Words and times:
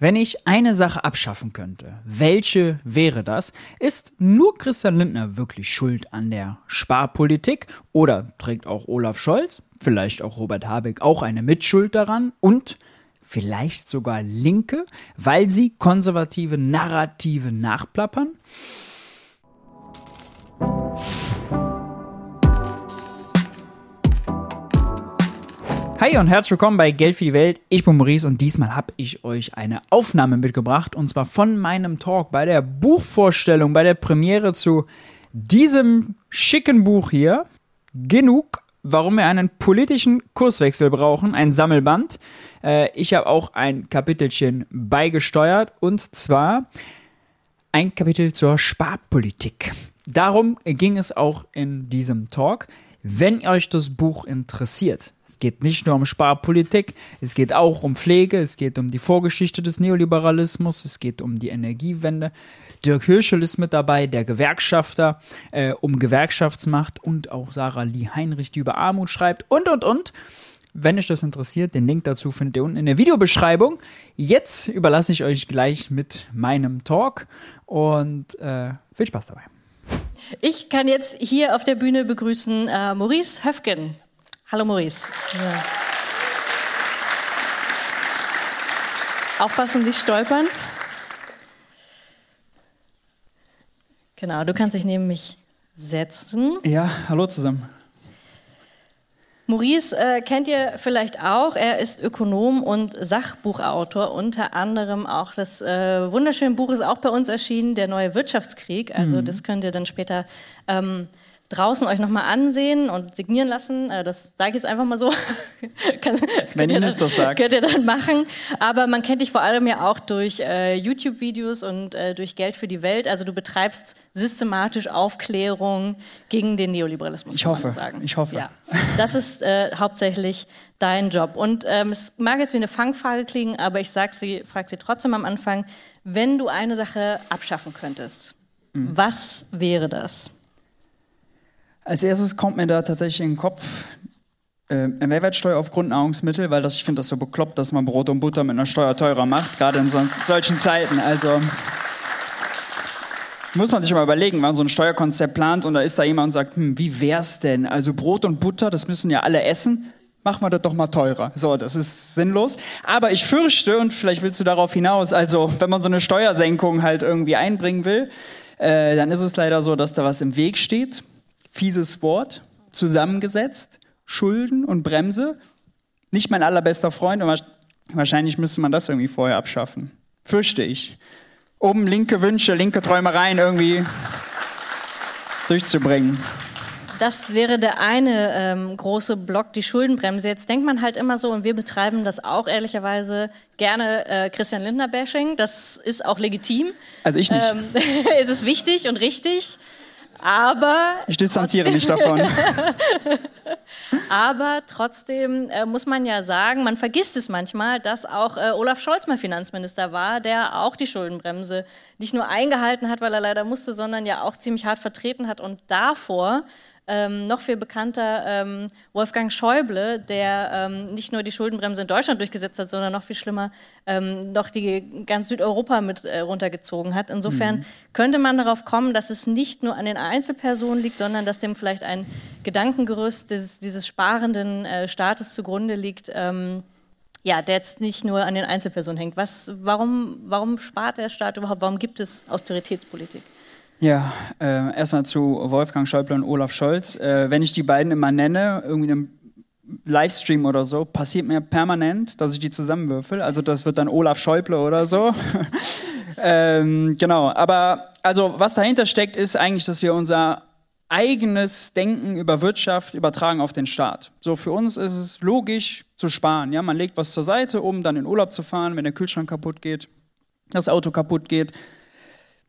Wenn 0.00 0.14
ich 0.14 0.46
eine 0.46 0.76
Sache 0.76 1.02
abschaffen 1.02 1.52
könnte, 1.52 1.98
welche 2.04 2.78
wäre 2.84 3.24
das? 3.24 3.52
Ist 3.80 4.12
nur 4.18 4.56
Christian 4.56 4.96
Lindner 4.96 5.36
wirklich 5.36 5.74
schuld 5.74 6.12
an 6.12 6.30
der 6.30 6.58
Sparpolitik 6.68 7.66
oder 7.90 8.28
trägt 8.38 8.68
auch 8.68 8.86
Olaf 8.86 9.18
Scholz, 9.18 9.60
vielleicht 9.82 10.22
auch 10.22 10.36
Robert 10.36 10.68
Habeck 10.68 11.00
auch 11.00 11.22
eine 11.22 11.42
Mitschuld 11.42 11.96
daran 11.96 12.32
und 12.38 12.78
vielleicht 13.22 13.88
sogar 13.88 14.22
Linke, 14.22 14.86
weil 15.16 15.50
sie 15.50 15.70
konservative 15.76 16.58
Narrative 16.58 17.50
nachplappern? 17.50 18.28
Hi 26.00 26.16
und 26.16 26.28
herzlich 26.28 26.52
willkommen 26.52 26.76
bei 26.76 26.92
Geld 26.92 27.16
für 27.16 27.24
die 27.24 27.32
Welt. 27.32 27.60
Ich 27.68 27.84
bin 27.84 27.96
Maurice 27.96 28.24
und 28.24 28.40
diesmal 28.40 28.76
habe 28.76 28.94
ich 28.96 29.24
euch 29.24 29.54
eine 29.54 29.82
Aufnahme 29.90 30.36
mitgebracht 30.36 30.94
und 30.94 31.08
zwar 31.08 31.24
von 31.24 31.58
meinem 31.58 31.98
Talk 31.98 32.30
bei 32.30 32.44
der 32.44 32.62
Buchvorstellung, 32.62 33.72
bei 33.72 33.82
der 33.82 33.94
Premiere 33.94 34.52
zu 34.52 34.86
diesem 35.32 36.14
schicken 36.28 36.84
Buch 36.84 37.10
hier. 37.10 37.46
Genug, 37.94 38.62
warum 38.84 39.16
wir 39.16 39.26
einen 39.26 39.48
politischen 39.48 40.22
Kurswechsel 40.34 40.88
brauchen, 40.88 41.34
ein 41.34 41.50
Sammelband. 41.50 42.20
Äh, 42.62 42.92
ich 42.92 43.12
habe 43.12 43.26
auch 43.26 43.54
ein 43.54 43.90
Kapitelchen 43.90 44.66
beigesteuert 44.70 45.72
und 45.80 46.14
zwar 46.14 46.70
ein 47.72 47.92
Kapitel 47.92 48.32
zur 48.32 48.56
Sparpolitik. 48.56 49.72
Darum 50.06 50.58
ging 50.64 50.96
es 50.96 51.10
auch 51.10 51.44
in 51.54 51.90
diesem 51.90 52.28
Talk. 52.28 52.68
Wenn 53.10 53.46
euch 53.46 53.70
das 53.70 53.88
Buch 53.88 54.26
interessiert, 54.26 55.14
es 55.26 55.38
geht 55.38 55.62
nicht 55.62 55.86
nur 55.86 55.94
um 55.94 56.04
Sparpolitik, 56.04 56.94
es 57.22 57.34
geht 57.34 57.54
auch 57.54 57.82
um 57.82 57.96
Pflege, 57.96 58.38
es 58.38 58.58
geht 58.58 58.78
um 58.78 58.90
die 58.90 58.98
Vorgeschichte 58.98 59.62
des 59.62 59.80
Neoliberalismus, 59.80 60.84
es 60.84 61.00
geht 61.00 61.22
um 61.22 61.36
die 61.36 61.48
Energiewende. 61.48 62.32
Dirk 62.84 63.04
Hirschel 63.04 63.42
ist 63.42 63.56
mit 63.56 63.72
dabei, 63.72 64.06
der 64.06 64.26
Gewerkschafter, 64.26 65.20
äh, 65.52 65.72
um 65.72 65.98
Gewerkschaftsmacht 65.98 67.02
und 67.02 67.32
auch 67.32 67.50
Sarah 67.52 67.84
Lee 67.84 68.08
Heinrich, 68.14 68.50
die 68.50 68.60
über 68.60 68.76
Armut 68.76 69.08
schreibt 69.08 69.46
und, 69.48 69.68
und, 69.68 69.84
und. 69.84 70.12
Wenn 70.74 70.98
euch 70.98 71.06
das 71.06 71.22
interessiert, 71.22 71.74
den 71.74 71.86
Link 71.86 72.04
dazu 72.04 72.30
findet 72.30 72.56
ihr 72.56 72.64
unten 72.64 72.76
in 72.76 72.84
der 72.84 72.98
Videobeschreibung. 72.98 73.78
Jetzt 74.16 74.68
überlasse 74.68 75.12
ich 75.12 75.24
euch 75.24 75.48
gleich 75.48 75.90
mit 75.90 76.26
meinem 76.34 76.84
Talk 76.84 77.26
und 77.64 78.38
äh, 78.38 78.74
viel 78.94 79.06
Spaß 79.06 79.28
dabei. 79.28 79.57
Ich 80.40 80.68
kann 80.68 80.88
jetzt 80.88 81.16
hier 81.18 81.54
auf 81.54 81.64
der 81.64 81.74
Bühne 81.74 82.04
begrüßen 82.04 82.68
äh, 82.68 82.94
Maurice 82.94 83.44
Höfgen. 83.44 83.96
Hallo 84.50 84.64
Maurice. 84.64 85.08
Ja. 85.34 85.64
Aufpassen, 89.44 89.84
nicht 89.84 89.98
stolpern. 89.98 90.46
Genau, 94.16 94.44
du 94.44 94.52
kannst 94.52 94.74
dich 94.74 94.84
neben 94.84 95.06
mich 95.06 95.36
setzen. 95.76 96.58
Ja, 96.64 96.90
hallo 97.08 97.26
zusammen. 97.26 97.68
Maurice 99.50 99.96
äh, 99.96 100.20
kennt 100.20 100.46
ihr 100.46 100.74
vielleicht 100.76 101.24
auch. 101.24 101.56
Er 101.56 101.78
ist 101.78 102.02
Ökonom 102.02 102.62
und 102.62 102.94
Sachbuchautor. 103.00 104.12
Unter 104.12 104.52
anderem 104.52 105.06
auch 105.06 105.32
das 105.32 105.62
äh, 105.62 106.12
wunderschöne 106.12 106.54
Buch 106.54 106.68
ist 106.68 106.82
auch 106.82 106.98
bei 106.98 107.08
uns 107.08 107.30
erschienen, 107.30 107.74
Der 107.74 107.88
neue 107.88 108.14
Wirtschaftskrieg. 108.14 108.94
Also 108.94 109.16
mhm. 109.16 109.24
das 109.24 109.42
könnt 109.42 109.64
ihr 109.64 109.70
dann 109.70 109.86
später 109.86 110.26
ähm, 110.66 111.08
draußen 111.48 111.86
euch 111.86 111.98
nochmal 111.98 112.24
ansehen 112.24 112.90
und 112.90 113.16
signieren 113.16 113.48
lassen. 113.48 113.90
Äh, 113.90 114.04
das 114.04 114.34
sage 114.36 114.50
ich 114.50 114.54
jetzt 114.56 114.66
einfach 114.66 114.84
mal 114.84 114.98
so. 114.98 115.10
Kann, 116.00 116.20
Wenn 116.54 116.70
ihr 116.70 116.80
das 116.80 116.98
sagt. 116.98 117.38
Könnt 117.38 117.52
ihr 117.52 117.60
dann 117.60 117.84
machen. 117.84 118.26
Aber 118.58 118.86
man 118.86 119.02
kennt 119.02 119.22
dich 119.22 119.32
vor 119.32 119.40
allem 119.40 119.66
ja 119.66 119.88
auch 119.88 119.98
durch 119.98 120.40
äh, 120.40 120.74
YouTube-Videos 120.74 121.62
und 121.62 121.94
äh, 121.94 122.14
durch 122.14 122.36
Geld 122.36 122.56
für 122.56 122.68
die 122.68 122.82
Welt. 122.82 123.08
Also 123.08 123.24
du 123.24 123.32
betreibst 123.32 123.96
systematisch 124.12 124.88
Aufklärung 124.88 125.96
gegen 126.28 126.56
den 126.56 126.72
Neoliberalismus. 126.72 127.36
Ich 127.36 127.46
hoffe. 127.46 127.70
So 127.70 127.80
ich 128.02 128.16
hoffe. 128.16 128.36
Ja, 128.36 128.50
das 128.96 129.14
ist 129.14 129.42
äh, 129.42 129.74
hauptsächlich 129.74 130.46
dein 130.78 131.08
Job. 131.08 131.36
Und 131.36 131.64
ähm, 131.66 131.92
es 131.92 132.12
mag 132.18 132.40
jetzt 132.40 132.52
wie 132.52 132.58
eine 132.58 132.68
Fangfrage 132.68 133.24
klingen, 133.24 133.56
aber 133.58 133.80
ich 133.80 133.90
sag 133.90 134.12
sie, 134.12 134.44
frage 134.44 134.68
sie 134.68 134.76
trotzdem 134.76 135.14
am 135.14 135.24
Anfang. 135.24 135.64
Wenn 136.04 136.38
du 136.38 136.48
eine 136.48 136.76
Sache 136.76 137.20
abschaffen 137.28 137.72
könntest, 137.72 138.34
mhm. 138.72 138.90
was 138.92 139.46
wäre 139.50 139.88
das? 139.88 140.30
Als 141.88 142.02
erstes 142.02 142.36
kommt 142.36 142.58
mir 142.58 142.66
da 142.66 142.82
tatsächlich 142.82 143.22
in 143.22 143.30
den 143.30 143.36
Kopf 143.38 143.64
äh, 144.68 144.88
Mehrwertsteuer 144.88 145.56
auf 145.56 145.70
Grundnahrungsmittel, 145.70 146.50
weil 146.50 146.60
das, 146.60 146.74
ich 146.74 146.84
finde 146.84 146.98
das 146.98 147.08
so 147.08 147.16
bekloppt, 147.16 147.56
dass 147.56 147.72
man 147.72 147.86
Brot 147.86 148.10
und 148.10 148.20
Butter 148.20 148.44
mit 148.44 148.56
einer 148.56 148.66
Steuer 148.66 148.94
teurer 148.94 149.24
macht, 149.24 149.56
gerade 149.56 149.78
in 149.78 149.88
so, 149.88 150.06
solchen 150.22 150.58
Zeiten. 150.58 151.00
Also 151.00 151.40
muss 153.54 153.72
man 153.72 153.80
sich 153.80 153.90
mal 153.94 154.02
überlegen, 154.02 154.36
wenn 154.36 154.42
man 154.42 154.54
so 154.54 154.62
ein 154.62 154.68
Steuerkonzept 154.68 155.32
plant 155.32 155.64
und 155.64 155.72
da 155.72 155.80
ist 155.80 155.98
da 155.98 156.02
jemand 156.02 156.26
und 156.26 156.32
sagt, 156.32 156.56
hm, 156.56 156.76
wie 156.76 157.00
wär's 157.00 157.40
denn? 157.40 157.64
Also 157.64 157.94
Brot 157.94 158.26
und 158.26 158.38
Butter, 158.38 158.68
das 158.68 158.86
müssen 158.86 159.10
ja 159.10 159.20
alle 159.20 159.42
essen. 159.44 159.90
Machen 160.24 160.42
wir 160.42 160.50
das 160.50 160.60
doch 160.60 160.74
mal 160.74 160.88
teurer. 160.88 161.32
So, 161.36 161.56
das 161.56 161.74
ist 161.74 162.16
sinnlos. 162.16 162.58
Aber 162.84 163.12
ich 163.12 163.24
fürchte, 163.24 163.78
und 163.78 163.94
vielleicht 163.94 164.20
willst 164.20 164.38
du 164.38 164.44
darauf 164.44 164.74
hinaus, 164.74 165.14
also 165.14 165.50
wenn 165.58 165.70
man 165.70 165.80
so 165.80 165.86
eine 165.86 166.02
Steuersenkung 166.02 166.82
halt 166.82 167.02
irgendwie 167.02 167.36
einbringen 167.36 167.86
will, 167.86 168.10
äh, 168.58 168.94
dann 168.94 169.10
ist 169.10 169.20
es 169.20 169.36
leider 169.36 169.62
so, 169.62 169.74
dass 169.74 169.94
da 169.94 170.04
was 170.04 170.20
im 170.20 170.36
Weg 170.36 170.58
steht 170.58 171.02
fieses 171.58 172.02
Wort, 172.02 172.42
zusammengesetzt, 172.70 173.80
Schulden 174.04 174.64
und 174.64 174.84
Bremse. 174.84 175.38
Nicht 176.12 176.30
mein 176.30 176.44
allerbester 176.44 176.92
Freund 176.92 177.20
und 177.20 177.42
wahrscheinlich 177.92 178.38
müsste 178.38 178.60
man 178.60 178.70
das 178.70 178.88
irgendwie 178.88 179.08
vorher 179.08 179.36
abschaffen. 179.36 179.90
Fürchte 180.24 180.62
ich. 180.62 180.98
Um 181.58 181.88
linke 181.88 182.22
Wünsche, 182.22 182.54
linke 182.54 182.80
Träumereien 182.80 183.38
irgendwie 183.38 183.84
durchzubringen. 185.48 186.16
Das 187.00 187.34
wäre 187.34 187.58
der 187.58 187.80
eine 187.80 188.32
ähm, 188.34 188.76
große 188.76 189.16
Block, 189.16 189.52
die 189.52 189.64
Schuldenbremse. 189.64 190.28
Jetzt 190.28 190.48
denkt 190.48 190.64
man 190.64 190.80
halt 190.80 190.96
immer 190.96 191.18
so, 191.18 191.32
und 191.32 191.42
wir 191.42 191.54
betreiben 191.54 192.04
das 192.04 192.22
auch 192.22 192.46
ehrlicherweise 192.46 193.30
gerne 193.56 194.06
äh, 194.06 194.30
Christian 194.30 194.62
Lindner-Bashing. 194.62 195.36
Das 195.36 195.76
ist 195.76 196.04
auch 196.04 196.20
legitim. 196.20 196.68
Also 197.02 197.18
ich 197.18 197.32
nicht. 197.32 197.44
Ähm, 197.50 197.64
es 198.20 198.28
ist 198.28 198.44
wichtig 198.44 198.88
und 198.88 198.96
richtig. 198.96 199.58
Aber 200.20 200.96
ich 201.06 201.16
distanziere 201.16 201.70
mich 201.70 201.86
davon. 201.86 202.20
aber 204.08 204.62
trotzdem 204.66 205.48
äh, 205.50 205.64
muss 205.64 205.86
man 205.86 206.06
ja 206.06 206.22
sagen, 206.22 206.64
man 206.64 206.76
vergisst 206.76 207.16
es 207.16 207.28
manchmal, 207.28 207.80
dass 207.80 208.04
auch 208.04 208.36
äh, 208.36 208.50
Olaf 208.50 208.80
Scholz 208.80 209.06
mal 209.06 209.18
Finanzminister 209.18 209.92
war, 209.92 210.20
der 210.20 210.60
auch 210.60 210.76
die 210.76 210.86
Schuldenbremse 210.86 211.64
nicht 211.98 212.14
nur 212.14 212.26
eingehalten 212.28 212.88
hat, 212.88 213.00
weil 213.00 213.14
er 213.14 213.20
leider 213.20 213.44
musste, 213.44 213.72
sondern 213.72 214.06
ja 214.06 214.22
auch 214.22 214.36
ziemlich 214.36 214.64
hart 214.64 214.78
vertreten 214.78 215.28
hat 215.28 215.40
und 215.40 215.60
davor 215.68 216.44
ähm, 216.88 217.26
noch 217.26 217.40
viel 217.42 217.56
bekannter 217.56 218.24
ähm, 218.26 218.68
Wolfgang 218.94 219.30
Schäuble, 219.30 219.98
der 219.98 220.50
ähm, 220.52 220.94
nicht 220.94 221.12
nur 221.12 221.22
die 221.22 221.30
Schuldenbremse 221.30 221.82
in 221.82 221.86
Deutschland 221.86 222.18
durchgesetzt 222.18 222.58
hat, 222.58 222.70
sondern 222.70 222.92
noch 222.92 223.02
viel 223.02 223.14
schlimmer, 223.14 223.52
ähm, 223.86 224.32
noch 224.32 224.48
die 224.48 225.04
ganz 225.04 225.28
Südeuropa 225.28 225.82
mit 225.82 226.04
äh, 226.04 226.20
runtergezogen 226.20 226.94
hat. 226.94 227.10
Insofern 227.10 227.58
mhm. 227.58 227.64
könnte 227.92 228.18
man 228.18 228.38
darauf 228.38 228.64
kommen, 228.64 228.94
dass 228.94 229.10
es 229.10 229.26
nicht 229.26 229.62
nur 229.62 229.76
an 229.76 229.84
den 229.84 229.98
Einzelpersonen 229.98 230.82
liegt, 230.82 230.96
sondern 230.96 231.26
dass 231.26 231.38
dem 231.38 231.54
vielleicht 231.54 231.84
ein 231.84 232.06
Gedankengerüst 232.42 233.30
dieses, 233.30 233.60
dieses 233.60 233.86
sparenden 233.86 234.64
äh, 234.64 234.88
Staates 234.88 235.34
zugrunde 235.34 235.74
liegt. 235.74 236.10
Ähm, 236.14 236.62
ja, 237.22 237.42
der 237.42 237.56
jetzt 237.56 237.80
nicht 237.80 238.04
nur 238.04 238.24
an 238.24 238.34
den 238.34 238.44
Einzelpersonen 238.44 238.96
hängt. 238.96 239.16
Was, 239.16 239.52
warum, 239.60 240.20
warum 240.24 240.56
spart 240.56 240.96
der 240.96 241.10
Staat 241.10 241.36
überhaupt? 241.36 241.60
Warum 241.60 241.78
gibt 241.78 242.00
es 242.00 242.24
Austeritätspolitik? 242.28 243.22
Ja, 243.80 244.12
äh, 244.40 244.76
erstmal 244.76 245.04
zu 245.04 245.38
Wolfgang 245.40 245.86
Schäuble 245.86 246.16
und 246.16 246.24
Olaf 246.24 246.52
Scholz. 246.52 246.96
Äh, 246.96 247.30
wenn 247.30 247.42
ich 247.42 247.52
die 247.52 247.62
beiden 247.62 247.92
immer 247.92 248.10
nenne, 248.10 248.62
irgendwie 248.66 248.90
einem 248.90 249.10
Livestream 249.84 250.46
oder 250.46 250.64
so, 250.64 250.84
passiert 250.84 251.26
mir 251.26 251.40
permanent, 251.40 252.20
dass 252.20 252.32
ich 252.32 252.40
die 252.40 252.50
zusammenwürfel. 252.50 253.22
Also 253.22 253.40
das 253.40 253.64
wird 253.64 253.78
dann 253.78 253.88
Olaf 253.88 254.18
Schäuble 254.18 254.58
oder 254.58 254.86
so. 254.86 255.12
ähm, 256.22 256.96
genau, 256.98 257.30
aber 257.30 257.90
also 258.02 258.34
was 258.38 258.54
dahinter 258.54 258.84
steckt, 258.84 259.14
ist 259.14 259.36
eigentlich, 259.36 259.64
dass 259.64 259.80
wir 259.80 259.94
unser 259.94 260.42
eigenes 260.88 261.72
Denken 261.72 262.16
über 262.16 262.40
Wirtschaft 262.40 262.94
übertragen 262.94 263.40
auf 263.40 263.52
den 263.52 263.66
Staat. 263.66 264.10
So 264.20 264.34
für 264.34 264.50
uns 264.50 264.76
ist 264.76 264.94
es 264.94 265.20
logisch 265.20 265.84
zu 265.96 266.08
sparen. 266.08 266.52
Ja, 266.52 266.62
man 266.62 266.76
legt 266.76 266.96
was 266.96 267.12
zur 267.12 267.22
Seite, 267.22 267.60
um 267.60 267.82
dann 267.82 267.96
in 267.96 268.06
Urlaub 268.06 268.32
zu 268.32 268.42
fahren, 268.42 268.74
wenn 268.74 268.84
der 268.84 268.94
Kühlschrank 268.94 269.28
kaputt 269.28 269.62
geht, 269.62 269.88
das 270.50 270.68
Auto 270.68 270.90
kaputt 270.90 271.28
geht 271.28 271.52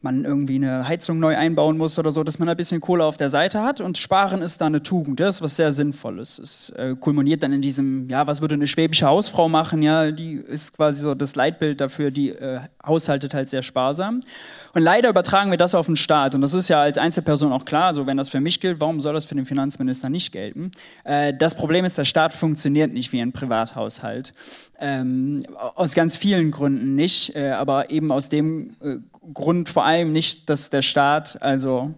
man 0.01 0.23
irgendwie 0.23 0.55
eine 0.55 0.87
Heizung 0.87 1.19
neu 1.19 1.35
einbauen 1.35 1.77
muss 1.77 1.99
oder 1.99 2.11
so, 2.11 2.23
dass 2.23 2.39
man 2.39 2.47
ein 2.47 2.55
bisschen 2.55 2.79
Kohle 2.79 3.03
auf 3.03 3.17
der 3.17 3.29
Seite 3.29 3.61
hat. 3.61 3.81
Und 3.81 3.97
Sparen 3.97 4.41
ist 4.41 4.61
da 4.61 4.67
eine 4.67 4.81
Tugend, 4.81 5.19
das 5.19 5.37
ist 5.37 5.41
was 5.41 5.55
sehr 5.57 5.73
Sinnvolles. 5.73 6.39
Es 6.39 6.69
äh, 6.71 6.95
kulminiert 6.97 7.43
dann 7.43 7.51
in 7.51 7.61
diesem, 7.61 8.09
ja, 8.09 8.25
was 8.25 8.39
würde 8.39 8.55
eine 8.55 8.67
schwäbische 8.67 9.07
Hausfrau 9.07 9.49
machen? 9.49 9.81
Ja, 9.81 10.11
die 10.11 10.35
ist 10.35 10.75
quasi 10.75 11.01
so 11.01 11.15
das 11.15 11.35
Leitbild 11.35 11.81
dafür, 11.81 12.11
die 12.11 12.29
äh, 12.29 12.61
haushaltet 12.85 13.33
halt 13.33 13.49
sehr 13.49 13.61
sparsam. 13.61 14.21
Und 14.73 14.83
leider 14.83 15.09
übertragen 15.09 15.51
wir 15.51 15.57
das 15.57 15.75
auf 15.75 15.87
den 15.87 15.97
Staat. 15.97 16.33
Und 16.33 16.41
das 16.41 16.53
ist 16.53 16.69
ja 16.69 16.81
als 16.81 16.97
Einzelperson 16.97 17.51
auch 17.51 17.65
klar, 17.65 17.93
so 17.93 18.07
wenn 18.07 18.15
das 18.15 18.29
für 18.29 18.39
mich 18.39 18.61
gilt, 18.61 18.79
warum 18.79 19.01
soll 19.01 19.13
das 19.13 19.25
für 19.25 19.35
den 19.35 19.45
Finanzminister 19.45 20.09
nicht 20.09 20.31
gelten? 20.31 20.71
Äh, 21.03 21.33
das 21.33 21.55
Problem 21.55 21.83
ist, 21.83 21.97
der 21.97 22.05
Staat 22.05 22.33
funktioniert 22.33 22.93
nicht 22.93 23.11
wie 23.11 23.21
ein 23.21 23.33
Privathaushalt. 23.33 24.31
Ähm, 24.79 25.43
aus 25.75 25.93
ganz 25.93 26.15
vielen 26.15 26.51
Gründen 26.51 26.95
nicht, 26.95 27.35
äh, 27.35 27.49
aber 27.49 27.89
eben 27.89 28.13
aus 28.13 28.29
dem 28.29 28.75
äh, 28.81 28.97
Grund 29.33 29.67
vor 29.67 29.83
allem 29.83 29.88
nicht, 29.97 30.49
dass 30.49 30.69
der 30.69 30.81
Staat 30.81 31.41
also 31.41 31.93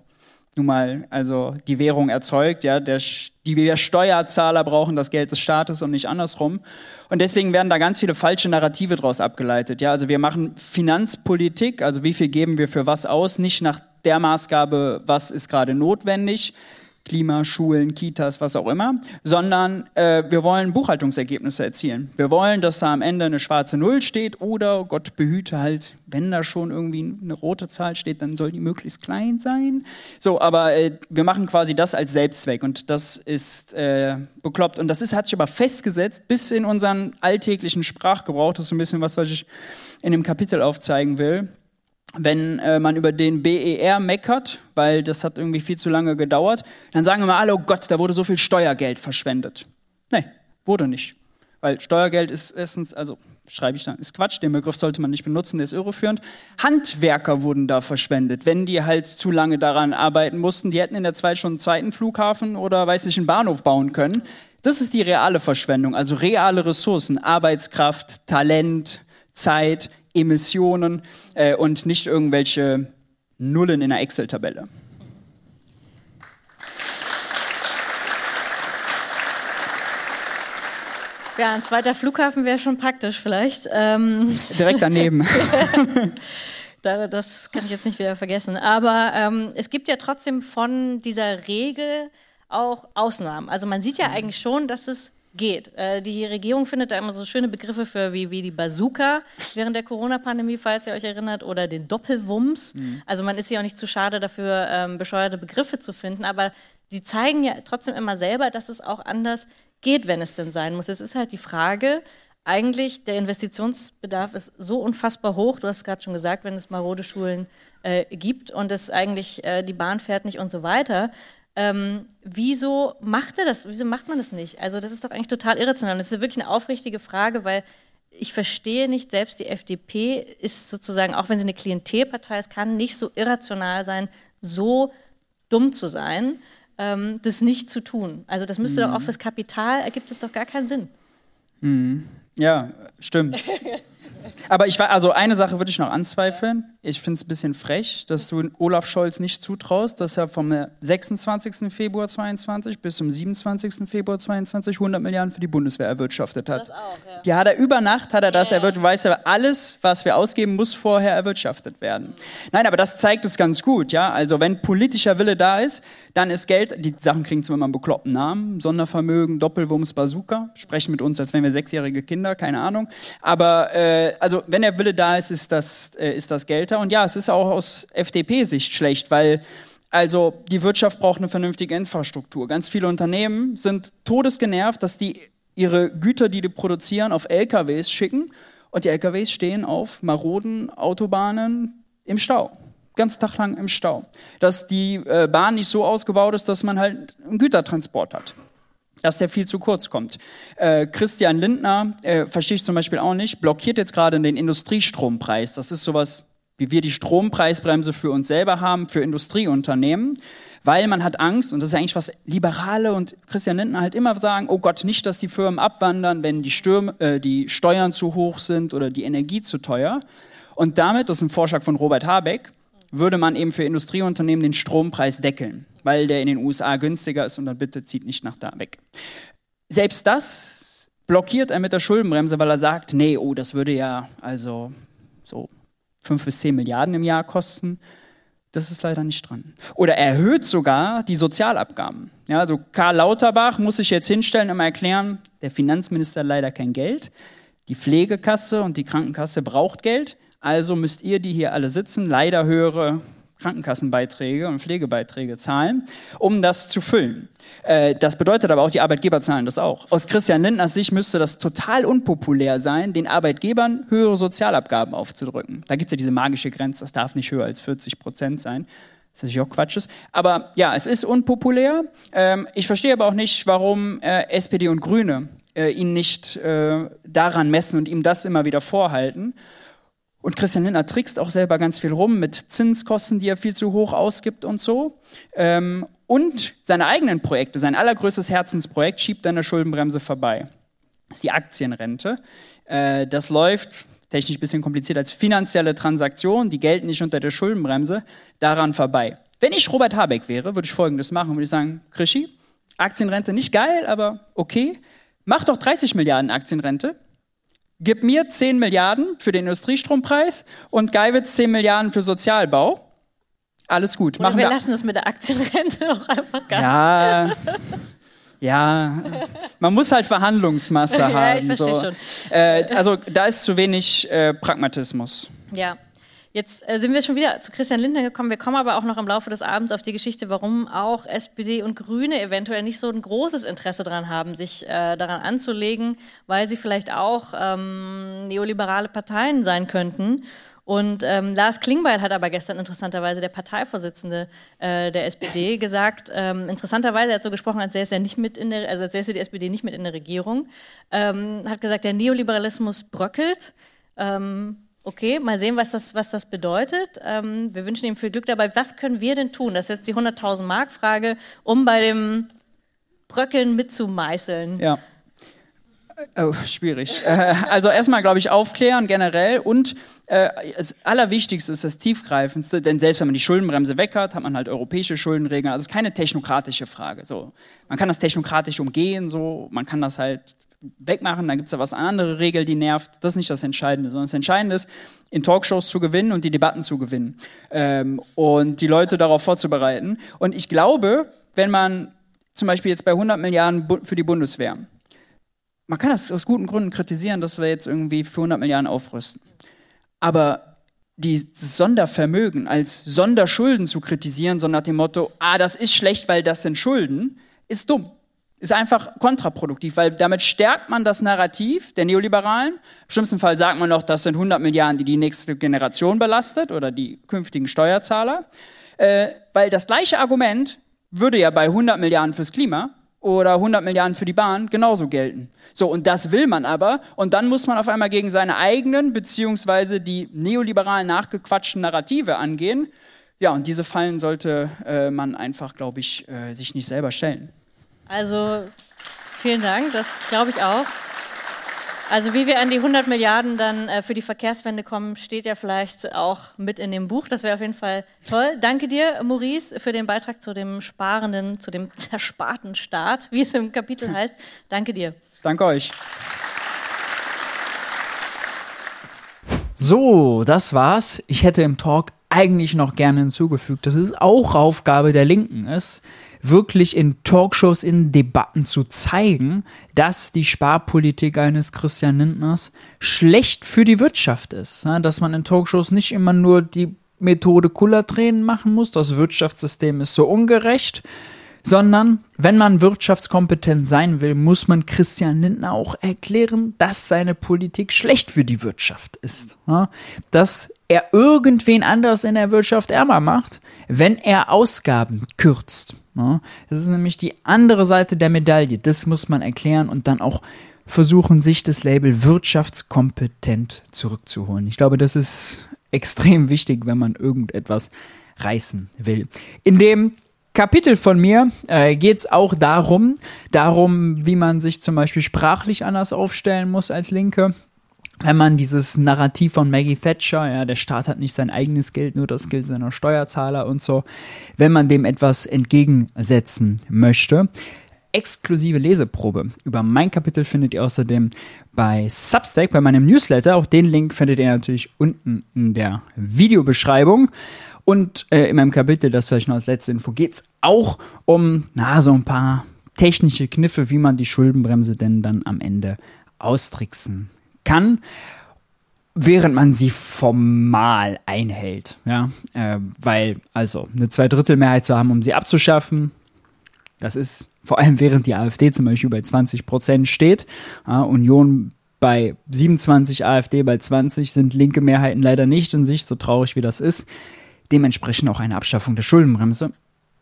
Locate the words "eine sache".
145.12-145.60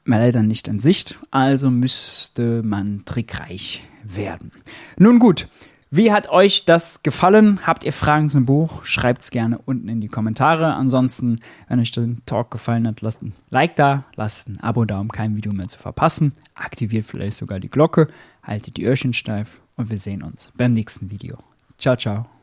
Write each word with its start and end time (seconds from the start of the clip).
leider 0.05 0.43
nicht 0.43 0.67
in 0.67 0.79
Sicht, 0.79 1.17
also 1.31 1.69
müsste 1.69 2.63
man 2.63 3.03
trickreich 3.05 3.83
werden. 4.03 4.51
Nun 4.97 5.19
gut, 5.19 5.47
wie 5.91 6.11
hat 6.11 6.29
euch 6.29 6.65
das 6.65 7.01
gefallen? 7.01 7.59
Habt 7.65 7.83
ihr 7.83 7.93
Fragen 7.93 8.29
zum 8.29 8.45
Buch? 8.45 8.85
Schreibt 8.85 9.21
es 9.21 9.31
gerne 9.31 9.57
unten 9.57 9.89
in 9.89 10.01
die 10.01 10.07
Kommentare. 10.07 10.73
Ansonsten, 10.75 11.39
wenn 11.67 11.79
euch 11.79 11.91
der 11.91 12.07
Talk 12.25 12.51
gefallen 12.51 12.87
hat, 12.87 13.01
lasst 13.01 13.23
ein 13.23 13.33
Like 13.49 13.75
da, 13.75 14.03
lasst 14.15 14.49
ein 14.49 14.59
Abo 14.59 14.85
da, 14.85 14.99
um 14.99 15.09
kein 15.09 15.35
Video 15.35 15.51
mehr 15.51 15.67
zu 15.67 15.79
verpassen. 15.79 16.33
Aktiviert 16.53 17.05
vielleicht 17.05 17.33
sogar 17.33 17.59
die 17.59 17.69
Glocke, 17.69 18.07
haltet 18.43 18.77
die 18.77 18.85
Öhrchen 18.85 19.13
steif 19.13 19.61
und 19.77 19.89
wir 19.89 19.99
sehen 19.99 20.21
uns 20.21 20.51
beim 20.57 20.73
nächsten 20.73 21.09
Video. 21.09 21.37
Ciao, 21.77 21.95
ciao. 21.95 22.38